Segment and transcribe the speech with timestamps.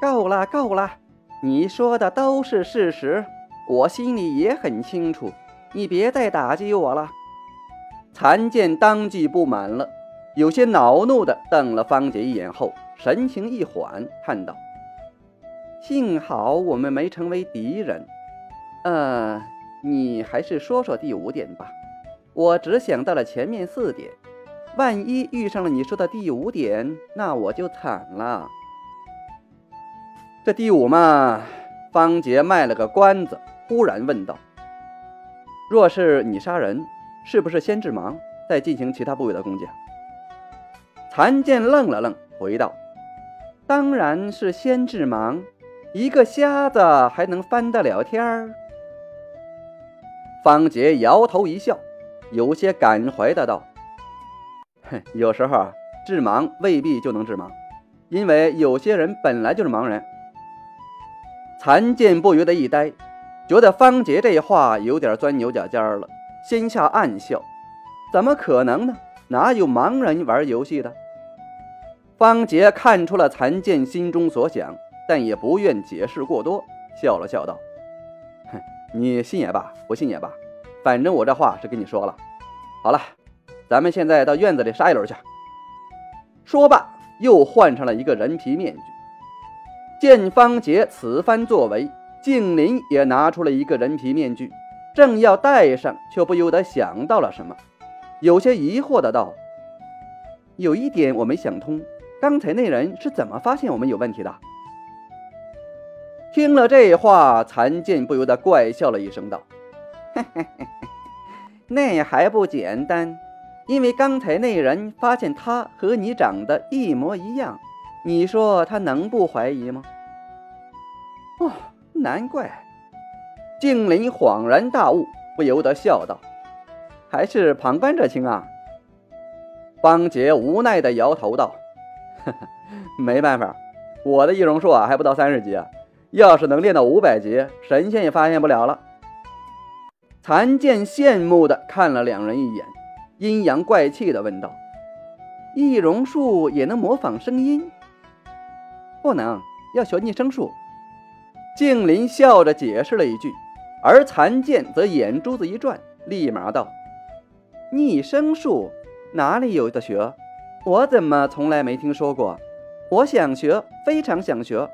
[0.00, 0.92] 够了，够了，
[1.42, 3.24] 你说的都是事实，
[3.68, 5.32] 我心里也很清楚，
[5.72, 7.10] 你别再打击我了。
[8.12, 9.88] 残剑当即不满了，
[10.36, 14.56] 有些恼怒地瞪了方杰一眼后，神情一缓，叹道
[15.82, 18.06] ：“幸好我们没成为敌人。
[18.84, 19.42] 呃，
[19.82, 21.70] 你还是说说第五点吧，
[22.34, 24.08] 我只想到了前面四点。”
[24.76, 28.46] 万一遇上了你说的第五点，那我就惨了。
[30.48, 31.42] 这第五嘛，
[31.92, 33.38] 方杰卖了个关子，
[33.68, 34.38] 忽然问道
[35.70, 36.86] ：“若是你杀人，
[37.26, 38.16] 是不是先致盲，
[38.48, 39.66] 再进行其他部位的攻击？”
[41.12, 42.72] 残剑愣了愣，回道
[43.68, 45.42] ：“当然是先致盲，
[45.92, 48.54] 一个瞎子还能翻得了天儿？”
[50.42, 51.76] 方杰摇头一笑，
[52.32, 53.62] 有些感怀的道。
[54.90, 55.72] 哼有时候啊，
[56.06, 57.50] 致盲未必就能致盲，
[58.08, 60.02] 因为有些人本来就是盲人。
[61.60, 62.92] 残剑不由得一呆，
[63.48, 66.08] 觉得方杰这话有点钻牛角尖了，
[66.48, 67.42] 心下暗笑：
[68.12, 68.96] 怎么可能呢？
[69.28, 70.92] 哪有盲人玩游戏的？
[72.16, 74.74] 方杰看出了残剑心中所想，
[75.08, 76.64] 但也不愿解释过多，
[77.00, 77.58] 笑了笑道
[78.52, 78.60] ：“哼，
[78.92, 80.30] 你信也罢，不信也罢，
[80.82, 82.16] 反正我这话是跟你说了。
[82.82, 83.00] 好了。”
[83.68, 85.14] 咱们现在到院子里杀一轮去。
[86.46, 86.88] 说罢，
[87.20, 88.80] 又换上了一个人皮面具。
[90.00, 91.88] 见方杰此番作为，
[92.22, 94.50] 静林也拿出了一个人皮面具，
[94.94, 97.56] 正要戴上，却不由得想到了什么，
[98.20, 99.32] 有些疑惑的道
[100.56, 101.80] ：“有一点我没想通，
[102.20, 104.34] 刚才那人是怎么发现我们有问题的？”
[106.32, 109.42] 听了这话，残剑不由得怪笑了一声，道
[110.14, 110.66] ：“嘿嘿嘿嘿，
[111.66, 113.18] 那还不简单？”
[113.66, 117.58] 因为刚才那人发现他和你长得一模一样，
[118.04, 119.82] 你说他能不怀疑吗？
[121.40, 121.52] 哦，
[121.92, 122.64] 难怪！
[123.60, 125.04] 静林恍然大悟，
[125.36, 126.18] 不由得笑道
[127.10, 128.46] ：“还是旁观者清啊。”
[129.82, 131.54] 方杰无奈的摇头道
[132.24, 132.38] ：“呵呵
[132.98, 133.54] 没办法，
[134.04, 135.60] 我的易容术啊还不到三十级，
[136.10, 138.78] 要是能练到五百级，神仙也发现不了了。”
[140.22, 142.64] 残剑羡慕的看了两人一眼。
[143.18, 144.52] 阴阳怪气的问道
[145.56, 147.68] ：“易容术也能模仿声音？
[149.02, 149.40] 不能，
[149.74, 150.50] 要学逆声术。”
[151.56, 153.32] 静林笑着解释了一句，
[153.82, 156.68] 而残剑则眼珠子一转，立马道
[157.72, 158.70] ：“逆声术
[159.12, 160.14] 哪里有的学？
[160.64, 162.38] 我怎么从来没听说过？
[162.90, 164.68] 我想学，非常想学。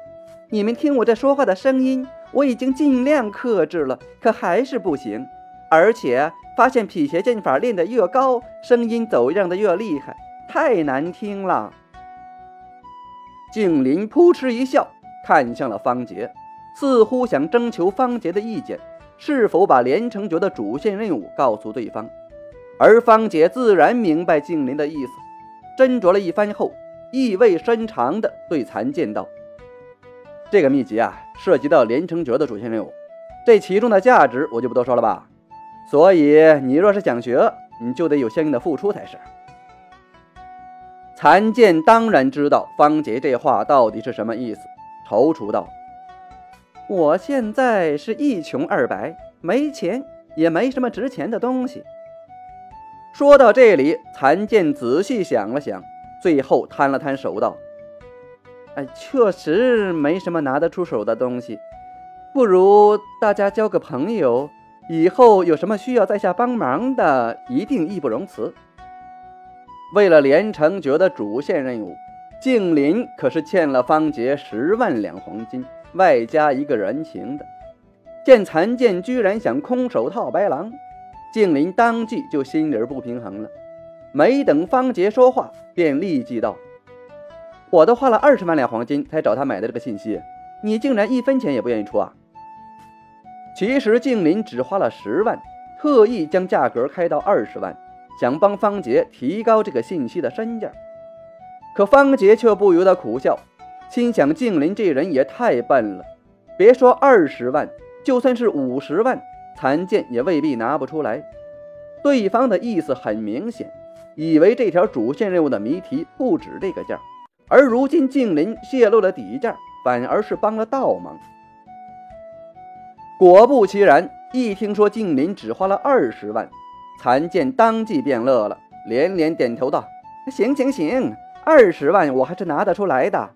[0.51, 5.27] 你们听我这说话的声音，我已经尽量克制了，可还是不行，
[5.71, 10.17] 而且……”发现辟邪剑法练得越高，声音走样的越厉害，
[10.49, 11.73] 太难听了。
[13.55, 14.85] 静林扑哧一笑，
[15.25, 16.29] 看向了方杰，
[16.75, 18.77] 似乎想征求方杰的意见，
[19.17, 22.05] 是否把连城诀的主线任务告诉对方。
[22.81, 25.13] 而方杰自然明白静林的意思，
[25.79, 26.73] 斟酌了一番后，
[27.13, 29.25] 意味深长地对残剑道
[30.51, 32.93] ：“这个秘籍啊，涉及到连城诀的主线任务，
[33.47, 35.29] 这其中的价值我就不多说了吧。”
[35.89, 39.17] 所以，你若是想学，你就得有相应的付出才是。
[41.17, 44.61] 残剑当然知道方杰这话到底是什么意思，
[45.09, 45.69] 踌躇道
[46.89, 50.05] ：“我现在是一穷二白，没钱，
[50.37, 51.83] 也没什么值钱的东西。”
[53.15, 55.83] 说到这里，残剑仔细想了想，
[56.21, 57.57] 最后摊了摊手道
[58.75, 61.59] ：“哎，确实没什么拿得出手的东西，
[62.33, 64.51] 不如大家交个朋友。”
[64.91, 68.53] 以后有什么需要在下帮忙的，一定义不容辞。
[69.94, 71.97] 为了连城诀的主线任务，
[72.41, 77.47] 静林可是欠了方杰十万两黄金，外加一个人情的。
[78.27, 80.72] 见残剑居然想空手套白狼，
[81.32, 83.49] 静林当即就心里不平衡了。
[84.10, 86.56] 没等方杰说话，便立即道
[87.71, 90.20] ：“我都花了二十万两黄金才找他买的这个信息，
[90.61, 92.12] 你竟然一分钱也不愿意出啊！”
[93.56, 95.40] 其实静林只花了十万，
[95.81, 97.76] 特意将价格开到二十万，
[98.20, 100.70] 想帮方杰提高这个信息的身价。
[101.75, 103.38] 可方杰却不由得苦笑，
[103.90, 106.05] 心想静林这人也太笨了，
[106.56, 107.69] 别说二十万，
[108.05, 109.20] 就算是五十万，
[109.56, 111.22] 残剑也未必拿不出来。
[112.02, 113.69] 对方的意思很明显，
[114.14, 117.00] 以为这条主线任务的谜题不止这个价，
[117.49, 121.19] 而如今静林泄露了底价，反而是帮了倒忙。
[123.19, 126.49] 果不其然，一听说静林只花了二十万，
[127.00, 128.58] 残剑当即便乐了，
[128.88, 129.87] 连连点头道
[130.31, 131.14] ：“行行行，
[131.44, 133.31] 二十万我还是拿得出来的。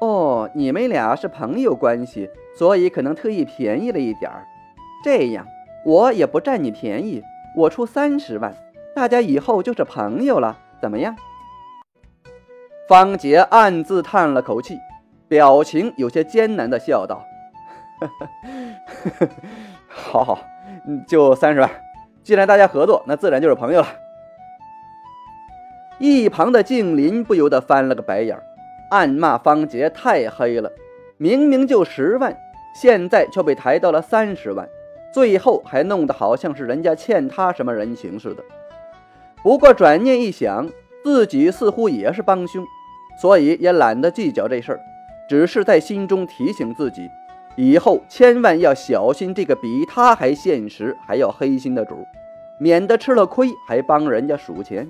[0.00, 4.46] 哦，你们俩是朋友关系，所以可能特意便宜了一点儿。
[5.02, 5.46] 这样，
[5.84, 7.22] 我也不占你便宜，
[7.56, 8.54] 我出三十万，
[8.94, 11.16] 大家以后就是朋友了，怎么样？”
[12.88, 14.78] 方杰暗自叹了口气，
[15.28, 17.24] 表情有些艰难的笑道
[19.88, 20.38] ：“好好，
[21.06, 21.68] 就三十万。
[22.28, 23.88] 既然大家合作，那自然就是朋友了。”
[25.98, 28.38] 一旁的静林不由得翻了个白眼，
[28.90, 30.70] 暗骂方杰太黑了，
[31.16, 32.36] 明明就十万，
[32.74, 34.68] 现在却被抬到了三十万，
[35.10, 38.44] 最后还弄得好像是人家欠他什么人情似的。
[39.42, 40.68] 不过转念一想，
[41.02, 42.62] 自己似乎也是帮凶。
[43.22, 44.80] 所以也懒得计较这事儿，
[45.30, 47.08] 只是在心中提醒自己，
[47.60, 52.06] 以后千万要小心这个比他还现实、还要黑心的主，
[52.60, 54.88] 免得吃了亏还帮人家数钱。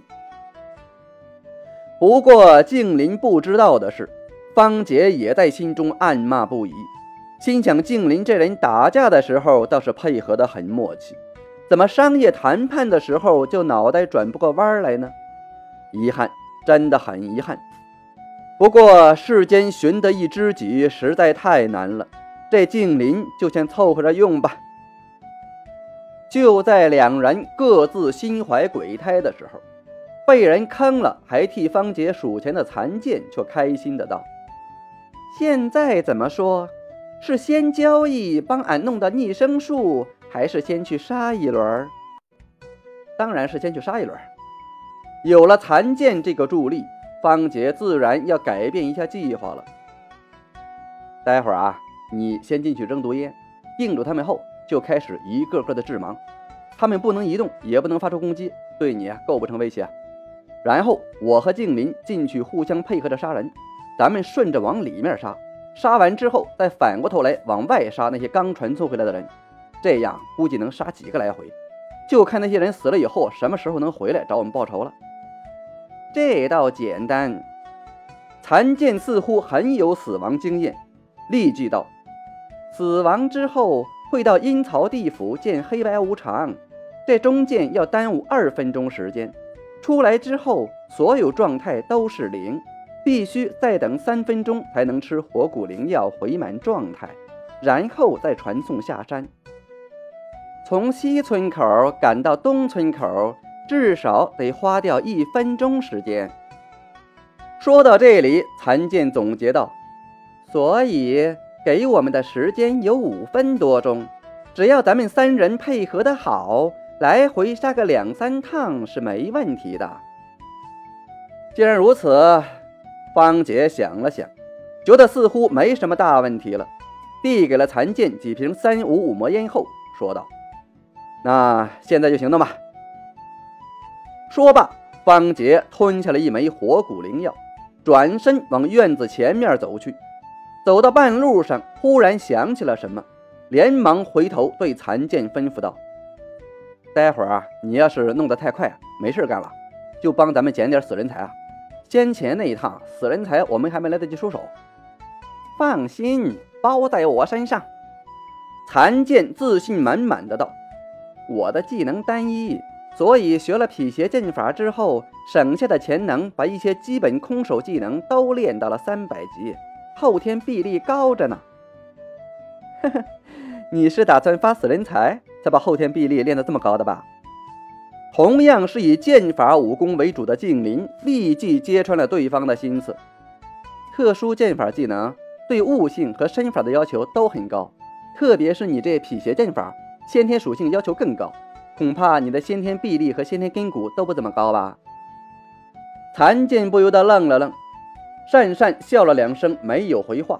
[1.98, 4.06] 不过静林不知道的是，
[4.54, 6.72] 方杰也在心中暗骂不已，
[7.40, 11.14] 心想静林这人打架的时候倒是配合得很默契，
[11.70, 15.08] 怎么商业谈判的时候就脑袋转不过弯来呢？
[15.94, 16.30] 遗憾，
[16.66, 17.58] 真的很遗憾。
[18.58, 22.06] 不过世间寻得一知己实在太难了，
[22.50, 24.56] 这静林就先凑合着用吧。
[26.30, 29.60] 就在两人各自心怀鬼胎的时候，
[30.26, 34.22] 被人坑了还替方杰数钱的残剑却开心的道
[35.38, 36.68] ：“现在怎么说？
[37.20, 41.88] 是先交易帮俺弄的逆生术，还是先去杀一轮？
[43.18, 44.16] 当然是先去杀一轮。
[45.24, 46.84] 有了残剑这个助力。”
[47.20, 49.64] 方杰自然要改变一下计划了。
[51.26, 51.76] 待会儿啊，
[52.10, 53.34] 你先进去扔毒烟，
[53.78, 56.16] 定住他们后，就开始一个个的致盲。
[56.76, 59.88] 他们不能移动，也不能发出攻击，对你构不成威胁。
[60.64, 63.50] 然后我和静林进去互相配合着杀人，
[63.98, 65.36] 咱们顺着往里面杀，
[65.74, 69.26] 杀完之后再反过头来往外杀那些刚传送回来的人。
[69.82, 71.52] 这样估计能杀几个来回，
[72.08, 74.92] 就看那些人死了以后什么时候能回来找我们报仇了。
[76.14, 77.44] 这倒简单，
[78.42, 80.74] 残剑似乎很有死亡经验，
[81.30, 81.86] 立即道
[82.78, 86.54] ：“死亡之后会到阴曹地府见黑白无常，
[87.08, 89.34] 这中间要耽误二分钟时间。
[89.82, 92.56] 出来之后，所有状态都是零，
[93.04, 97.08] 必须再等三分钟才能吃活骨灵药回满状态，
[97.60, 99.26] 然后再传送下山。
[100.64, 101.60] 从西村口
[102.00, 103.34] 赶到东村口。”
[103.68, 106.30] 至少得花掉一分钟时间。
[107.60, 109.70] 说到这里，残剑总结道
[110.50, 111.36] ：“所以
[111.68, 114.06] 给我们的时间有五分多钟，
[114.54, 119.86] 只要咱们三人配合的好，来回杀个两三趟是没问题的。”
[121.54, 122.42] 既然如此，
[123.14, 124.26] 方杰想了想，
[124.82, 126.66] 觉得似乎没什么大问题了，
[127.22, 129.66] 递给了残剑几瓶三五五魔烟后，
[129.98, 130.26] 说道
[131.22, 132.48] ：“那现在就行动吧。”
[134.32, 134.70] 说罢，
[135.04, 137.34] 方杰吞下了一枚火骨灵药，
[137.84, 139.94] 转身往院子前面走去。
[140.68, 143.02] 走到半路上，忽然想起了什么，
[143.48, 145.74] 连忙回头对残剑吩咐道
[146.94, 148.70] ：“待会儿啊，你要是弄得太快，
[149.02, 149.50] 没事干了，
[150.02, 151.30] 就帮咱们捡点死人财啊。
[151.88, 154.42] 先前那一趟死人财，我们还没来得及出手。
[155.58, 157.62] 放心，包在我身上。”
[158.70, 160.52] 残剑自信满满的道
[161.34, 162.60] ：“我的技能单一。”
[162.94, 165.02] 所以学了辟邪剑法之后，
[165.32, 169.56] 省下的潜能把一些基本空手技能都练到了三百级，
[169.98, 171.36] 后天臂力高着呢。
[172.82, 173.04] 呵呵，
[173.72, 177.04] 你是打算发死人财才把后天臂力练得这么高的吧？
[178.14, 182.96] 同样是以剑法武功为主的静林立即揭穿了对方的心思。
[183.96, 185.12] 特殊剑法技能
[185.48, 187.68] 对悟性和身法的要求都很高，
[188.16, 189.74] 特别是你这辟邪剑法，
[190.12, 191.32] 先天属性要求更高。
[191.76, 194.78] 恐怕你的先天臂力和先天根骨都不怎么高吧？
[196.14, 197.52] 残剑不由得愣了愣，
[198.30, 200.38] 讪讪笑了两声，没有回话。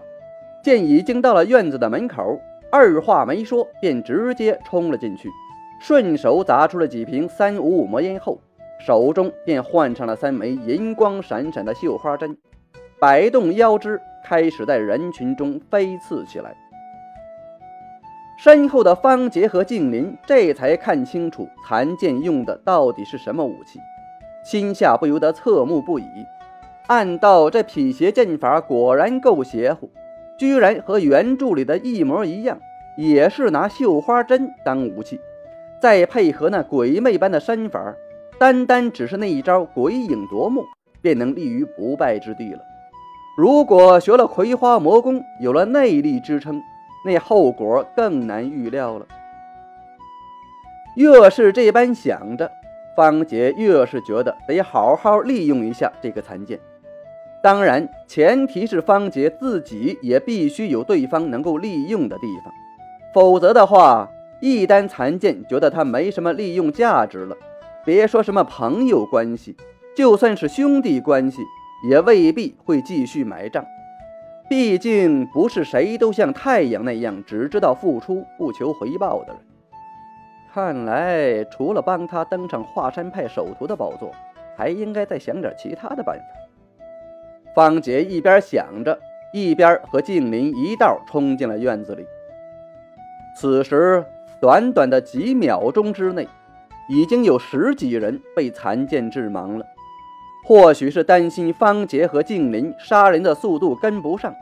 [0.63, 2.39] 见已经到了院子的门口，
[2.71, 5.31] 二话没说，便直接冲了进去，
[5.81, 8.39] 顺手砸出了几瓶三五五魔烟后，
[8.85, 12.37] 手中便换上了三枚银光闪闪的绣花针，
[13.01, 16.55] 摆动腰肢，开始在人群中飞刺起来。
[18.37, 23.81] 身后的方杰和静林这才看清楚残剑用的到底是什么武器，
[24.45, 26.05] 心下不由得侧目不已。
[26.89, 29.91] 暗道这辟邪剑法果然够邪乎，
[30.39, 32.59] 居然和原著里的一模一样，
[32.97, 35.21] 也是拿绣花针当武器，
[35.83, 37.95] 再配合那鬼魅般的身法，
[38.39, 40.65] 单单只是那一招鬼影夺目，
[41.03, 42.61] 便能立于不败之地了。
[43.37, 46.63] 如果学了葵花魔功，有了内力支撑，
[47.05, 49.07] 那后果更难预料了。
[50.97, 52.51] 越是这般想着，
[52.97, 56.59] 方杰越是觉得得好好利用一下这个残剑。
[57.41, 62.53] 当然，前提是方杰自己也必须有对方能够利用的地方，
[63.15, 64.09] 否则的话，
[64.41, 67.37] 一旦残剑觉得他没什么利用价值了，
[67.85, 69.57] 别说什么朋友关系，
[69.97, 71.41] 就算是兄弟关系，
[71.89, 73.65] 也未必会继续埋账。
[74.49, 79.37] 毕竟不是谁都像太阳那样只知道付出不求回报的人。
[80.53, 84.11] 看来，除了帮他登上华山派首徒的宝座，
[84.57, 86.25] 还应该再想点其他的办法。
[87.59, 88.97] 方杰一边想着，
[89.33, 92.07] 一边和静林一道冲进了院子里。
[93.37, 94.05] 此时，
[94.41, 96.29] 短短的几秒钟之内，
[96.89, 99.67] 已经有十几人被残剑致盲了。
[100.47, 104.33] 或许是担心方杰和静林杀人的速度跟不上，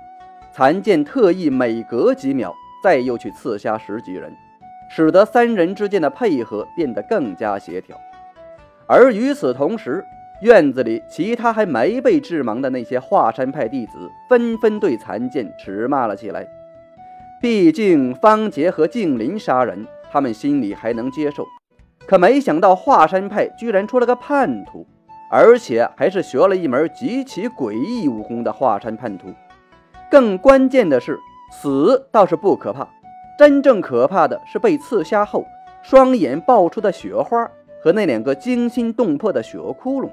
[0.53, 2.55] 残剑特意每隔几秒
[2.85, 4.31] 再又去刺杀十几人，
[4.91, 7.99] 使得三人之间的配合变得更加协调。
[8.87, 10.05] 而与此同时，
[10.43, 16.47] 院子里其他还没被致盲的那些华山派弟子纷纷对残剑斥骂了起来。
[17.41, 21.47] 毕竟方杰和静林杀人，他们心里还能接受，
[22.07, 24.87] 可没想到华山派居然出了个叛徒，
[25.31, 29.29] 而且还是学了一门极其诡异武功的华山叛徒。
[30.11, 31.19] 更关键的是，
[31.51, 32.87] 死倒是不可怕，
[33.39, 35.45] 真正可怕的是被刺瞎后
[35.83, 37.51] 双眼爆出的血花
[37.83, 40.11] 和那两个惊心动魄的血窟窿。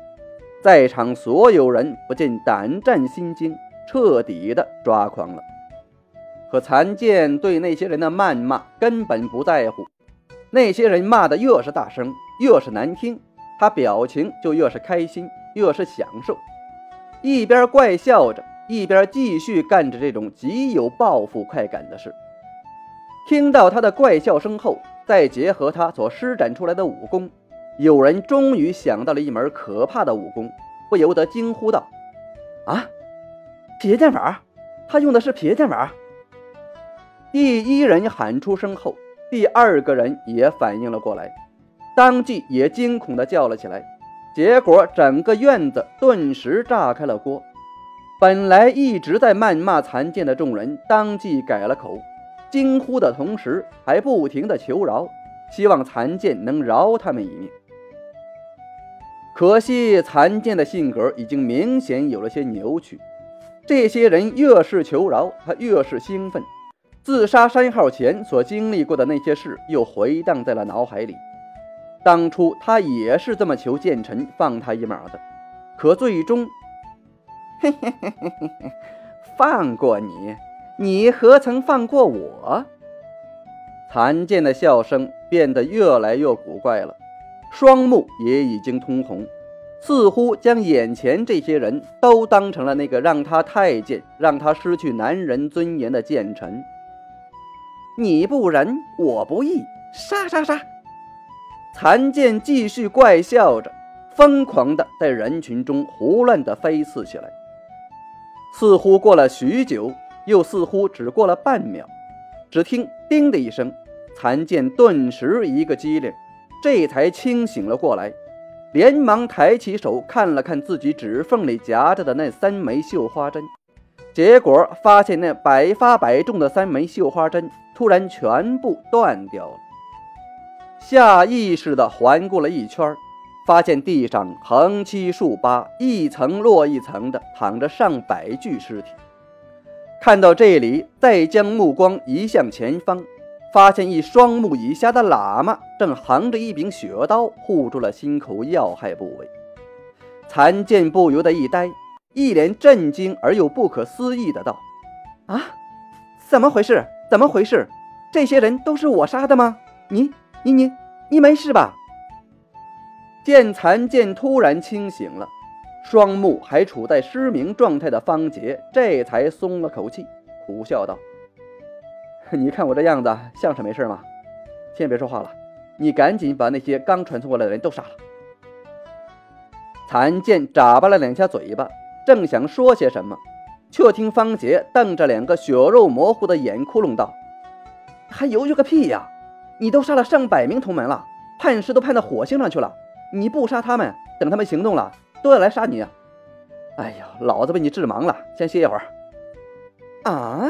[0.63, 3.53] 在场所有人不禁胆战心惊，
[3.85, 5.41] 彻底的抓狂了。
[6.49, 9.85] 可残剑对那些人的谩骂根本不在乎，
[10.51, 13.19] 那些人骂的越是大声，越是难听，
[13.59, 16.37] 他表情就越是开心，越是享受，
[17.21, 22.15] 一边怪笑着，一边继续干着这种极有报复快感的事。
[23.27, 27.29] 听到他的怪笑声后，再结合他所施展出来的武功。
[27.77, 30.51] 有人终于想到了一门可怕的武功，
[30.89, 31.87] 不由得惊呼道
[32.67, 32.85] ：“啊，
[33.81, 34.41] 撇剑法！
[34.87, 35.91] 他用的是撇剑法！”
[37.33, 38.95] 第一人喊出声后，
[39.31, 41.33] 第二个人也反应了过来，
[41.95, 43.83] 当即也惊恐地叫了起来。
[44.35, 47.41] 结果，整个院子顿时炸开了锅。
[48.21, 51.97] 本来一直在谩骂残剑的众人，当即改了口，
[52.51, 55.07] 惊呼的同时还不停地求饶，
[55.51, 57.49] 希望残剑能饶他们一命。
[59.35, 62.99] 可惜残剑的性格已经明显有了些扭曲，
[63.65, 66.43] 这些人越是求饶，他越是兴奋。
[67.01, 71.15] 自杀山号前所经历过的那些事又回荡在了脑海里。
[72.03, 75.19] 当初他也是这么求剑臣放他一马的，
[75.77, 76.45] 可最终，
[77.61, 78.71] 嘿嘿嘿嘿嘿嘿，
[79.37, 80.35] 放过你，
[80.77, 82.65] 你何曾放过我？
[83.91, 86.95] 残剑的笑声变得越来越古怪了。
[87.53, 89.23] 双目也已经通红，
[89.79, 96.63] 似乎将眼前这些人都当成了那个让他太监、让他失去男人尊严的奸臣。
[97.99, 100.59] 你不仁，我不义，杀杀杀！
[101.75, 103.71] 残剑继续怪笑着，
[104.15, 107.29] 疯狂地在人群中胡乱地飞刺起来。
[108.55, 109.93] 似乎过了许久，
[110.25, 111.85] 又似乎只过了半秒，
[112.49, 113.71] 只听“叮”的一声，
[114.15, 116.11] 残剑顿时一个机灵。
[116.63, 118.09] 这才清醒了过来，
[118.71, 123.43] 连忙抬起手看了看自己指缝里夹着的那三枚绣花针，
[124.13, 129.57] 结果发现那百发百中的三枚绣花针突然全部断掉了。
[130.79, 132.95] 下意识地环顾了一圈，
[133.45, 138.87] 发现地上横七竖八、一层摞一层的躺着上百具尸体。
[140.01, 143.03] 看到这里，再将目光移向前方。
[143.53, 149.29] 发现一双目以下的喇嘛正横着一柄雪刀护住了心口要害部位，
[150.27, 151.69] 残剑不由得一呆，
[152.13, 154.59] 一脸震惊而又不可思议的道
[155.27, 155.39] ：“啊，
[156.27, 156.83] 怎么回事？
[157.11, 157.69] 怎么回事？
[158.11, 159.57] 这些人都是我杀的吗？
[159.89, 160.71] 你、你、你、
[161.11, 161.75] 你没事吧？”
[163.23, 165.27] 见残剑突然清醒了，
[165.85, 170.03] 双目还处在失明状态的方杰这才松了口气，
[170.47, 170.97] 苦笑道。
[172.35, 173.99] 你看我这样子像是没事吗？
[174.75, 175.31] 先别说话了，
[175.77, 177.89] 你赶紧把那些刚传送过来的人都杀了。
[179.87, 181.69] 残剑眨巴了两下嘴巴，
[182.07, 183.15] 正想说些什么，
[183.69, 187.13] 却听方杰瞪着两个血肉模糊的眼窟窿道
[188.09, 189.07] ：“还犹豫个屁呀！
[189.59, 191.05] 你都杀了上百名同门了，
[191.39, 192.73] 判事都判到火星上去了，
[193.13, 195.85] 你不杀他们，等他们行动了，都要来杀你。”
[196.77, 198.81] 哎呀，老子被你治盲了，先歇一会儿。
[200.09, 200.49] 啊！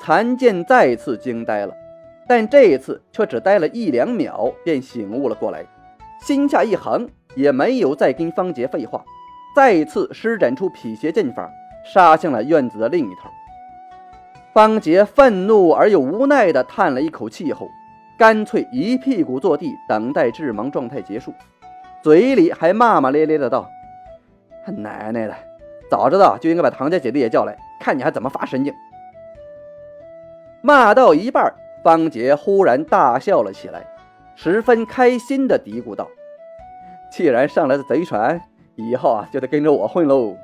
[0.00, 1.74] 残剑再次惊呆了，
[2.26, 5.64] 但这一次却只待了一两秒，便醒悟了过来，
[6.20, 9.04] 心下一横，也没有再跟方杰废话，
[9.54, 11.50] 再次施展出辟邪剑法，
[11.84, 13.28] 杀向了院子的另一头。
[14.54, 17.68] 方杰愤怒而又无奈地叹了一口气后，
[18.18, 21.34] 干脆一屁股坐地，等待致盲状态结束，
[22.02, 23.68] 嘴里还骂骂咧咧的道
[24.64, 25.34] ：“他奶奶的，
[25.90, 28.72] 早知道就应该把唐家姐弟也叫来，看你还怎么发神经。”
[30.68, 31.50] 骂到一半，
[31.82, 33.86] 方杰忽然大笑了起来，
[34.36, 36.06] 十分开心地嘀咕道
[37.10, 38.38] ：“既然上来的贼船，
[38.76, 40.36] 以后啊就得跟着我混喽。”